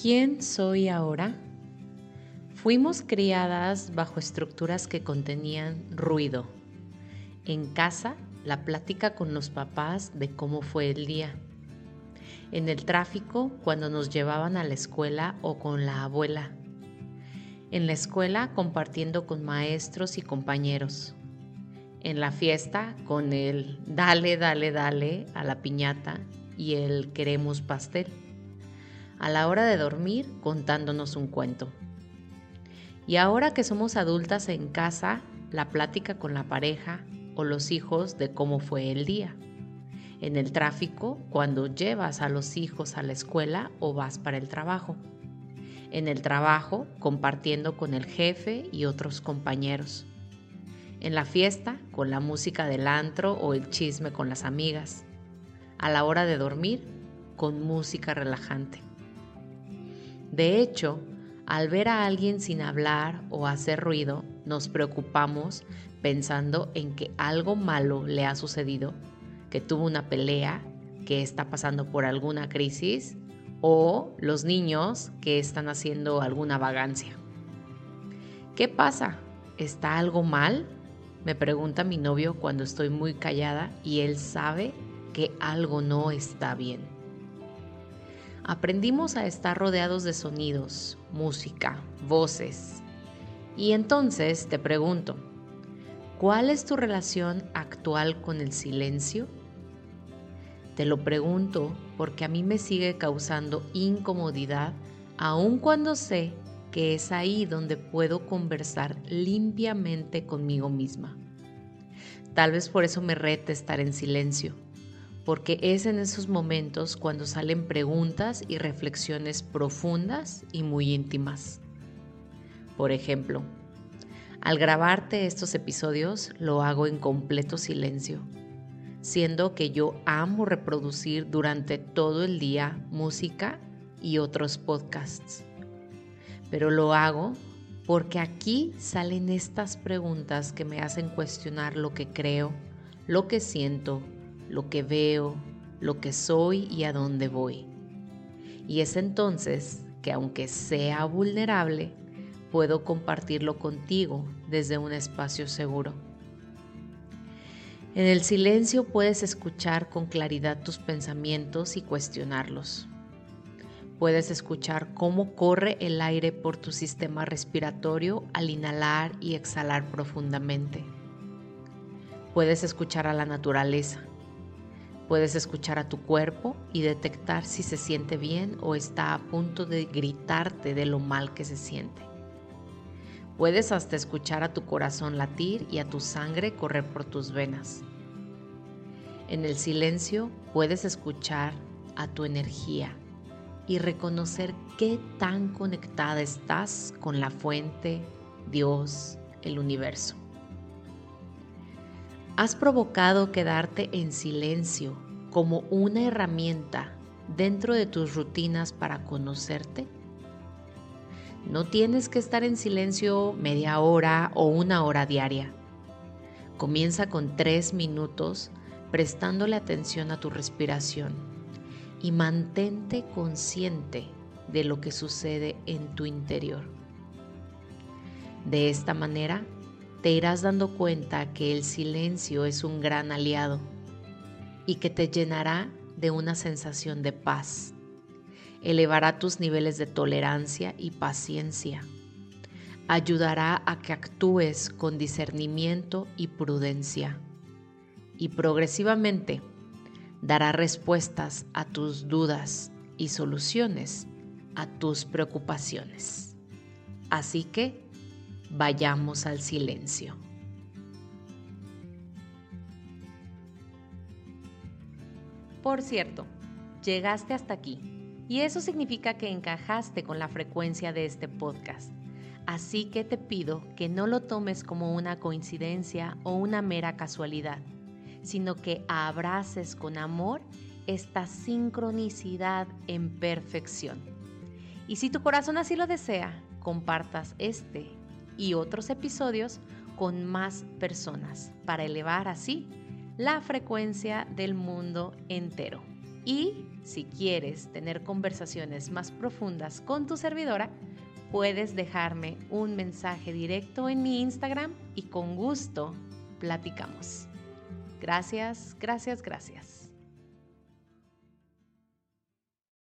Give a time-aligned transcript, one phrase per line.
[0.00, 1.34] ¿Quién soy ahora?
[2.54, 6.46] Fuimos criadas bajo estructuras que contenían ruido.
[7.46, 8.14] En casa,
[8.44, 11.34] la plática con los papás de cómo fue el día.
[12.52, 16.50] En el tráfico, cuando nos llevaban a la escuela o con la abuela.
[17.70, 21.14] En la escuela, compartiendo con maestros y compañeros.
[22.02, 26.20] En la fiesta, con el dale, dale, dale a la piñata
[26.58, 28.08] y el queremos pastel
[29.18, 31.68] a la hora de dormir contándonos un cuento.
[33.06, 37.00] Y ahora que somos adultas en casa, la plática con la pareja
[37.34, 39.36] o los hijos de cómo fue el día.
[40.20, 44.48] En el tráfico, cuando llevas a los hijos a la escuela o vas para el
[44.48, 44.96] trabajo.
[45.90, 50.06] En el trabajo, compartiendo con el jefe y otros compañeros.
[51.00, 55.04] En la fiesta, con la música del antro o el chisme con las amigas.
[55.78, 56.82] A la hora de dormir,
[57.36, 58.80] con música relajante.
[60.36, 61.00] De hecho,
[61.46, 65.64] al ver a alguien sin hablar o hacer ruido, nos preocupamos
[66.02, 68.92] pensando en que algo malo le ha sucedido,
[69.48, 70.60] que tuvo una pelea,
[71.06, 73.16] que está pasando por alguna crisis
[73.62, 77.16] o los niños que están haciendo alguna vagancia.
[78.56, 79.16] ¿Qué pasa?
[79.56, 80.66] ¿Está algo mal?
[81.24, 84.74] Me pregunta mi novio cuando estoy muy callada y él sabe
[85.14, 86.95] que algo no está bien
[88.46, 92.80] aprendimos a estar rodeados de sonidos, música, voces.
[93.56, 95.16] Y entonces te pregunto,
[96.18, 99.26] ¿cuál es tu relación actual con el silencio?
[100.76, 104.72] Te lo pregunto porque a mí me sigue causando incomodidad
[105.18, 106.32] aun cuando sé
[106.70, 111.16] que es ahí donde puedo conversar limpiamente conmigo misma.
[112.34, 114.54] Tal vez por eso me rete estar en silencio
[115.26, 121.60] porque es en esos momentos cuando salen preguntas y reflexiones profundas y muy íntimas.
[122.76, 123.42] Por ejemplo,
[124.40, 128.20] al grabarte estos episodios lo hago en completo silencio,
[129.00, 133.58] siendo que yo amo reproducir durante todo el día música
[134.00, 135.42] y otros podcasts.
[136.52, 137.32] Pero lo hago
[137.84, 142.52] porque aquí salen estas preguntas que me hacen cuestionar lo que creo,
[143.08, 144.02] lo que siento,
[144.48, 145.36] lo que veo,
[145.80, 147.66] lo que soy y a dónde voy.
[148.66, 151.92] Y es entonces que aunque sea vulnerable,
[152.50, 155.94] puedo compartirlo contigo desde un espacio seguro.
[157.94, 162.88] En el silencio puedes escuchar con claridad tus pensamientos y cuestionarlos.
[163.98, 170.84] Puedes escuchar cómo corre el aire por tu sistema respiratorio al inhalar y exhalar profundamente.
[172.34, 174.02] Puedes escuchar a la naturaleza
[175.08, 179.64] Puedes escuchar a tu cuerpo y detectar si se siente bien o está a punto
[179.64, 182.02] de gritarte de lo mal que se siente.
[183.38, 187.82] Puedes hasta escuchar a tu corazón latir y a tu sangre correr por tus venas.
[189.28, 191.52] En el silencio puedes escuchar
[191.94, 192.96] a tu energía
[193.68, 198.00] y reconocer qué tan conectada estás con la fuente,
[198.50, 200.16] Dios, el universo.
[202.38, 204.94] ¿Has provocado quedarte en silencio
[205.30, 206.92] como una herramienta
[207.34, 209.86] dentro de tus rutinas para conocerte?
[211.50, 215.50] No tienes que estar en silencio media hora o una hora diaria.
[216.58, 218.50] Comienza con tres minutos
[218.90, 221.14] prestándole atención a tu respiración
[222.02, 224.08] y mantente consciente
[224.52, 226.64] de lo que sucede en tu interior.
[228.44, 229.42] De esta manera,
[230.06, 233.58] te irás dando cuenta que el silencio es un gran aliado
[234.64, 237.74] y que te llenará de una sensación de paz.
[238.62, 241.82] Elevará tus niveles de tolerancia y paciencia.
[242.86, 247.18] Ayudará a que actúes con discernimiento y prudencia.
[248.16, 249.42] Y progresivamente
[250.22, 254.06] dará respuestas a tus dudas y soluciones
[254.54, 256.36] a tus preocupaciones.
[257.10, 257.85] Así que
[258.50, 260.16] vayamos al silencio.
[265.62, 266.26] Por cierto,
[266.84, 267.80] llegaste hasta aquí
[268.28, 271.92] y eso significa que encajaste con la frecuencia de este podcast.
[272.46, 277.58] Así que te pido que no lo tomes como una coincidencia o una mera casualidad,
[278.22, 280.40] sino que abraces con amor
[280.86, 284.00] esta sincronicidad en perfección.
[284.86, 287.90] Y si tu corazón así lo desea, compartas este
[288.36, 289.60] y otros episodios
[289.96, 292.66] con más personas para elevar así
[293.16, 295.82] la frecuencia del mundo entero.
[296.24, 300.70] Y si quieres tener conversaciones más profundas con tu servidora,
[301.32, 305.94] puedes dejarme un mensaje directo en mi Instagram y con gusto
[306.38, 307.26] platicamos.
[308.00, 309.85] Gracias, gracias, gracias.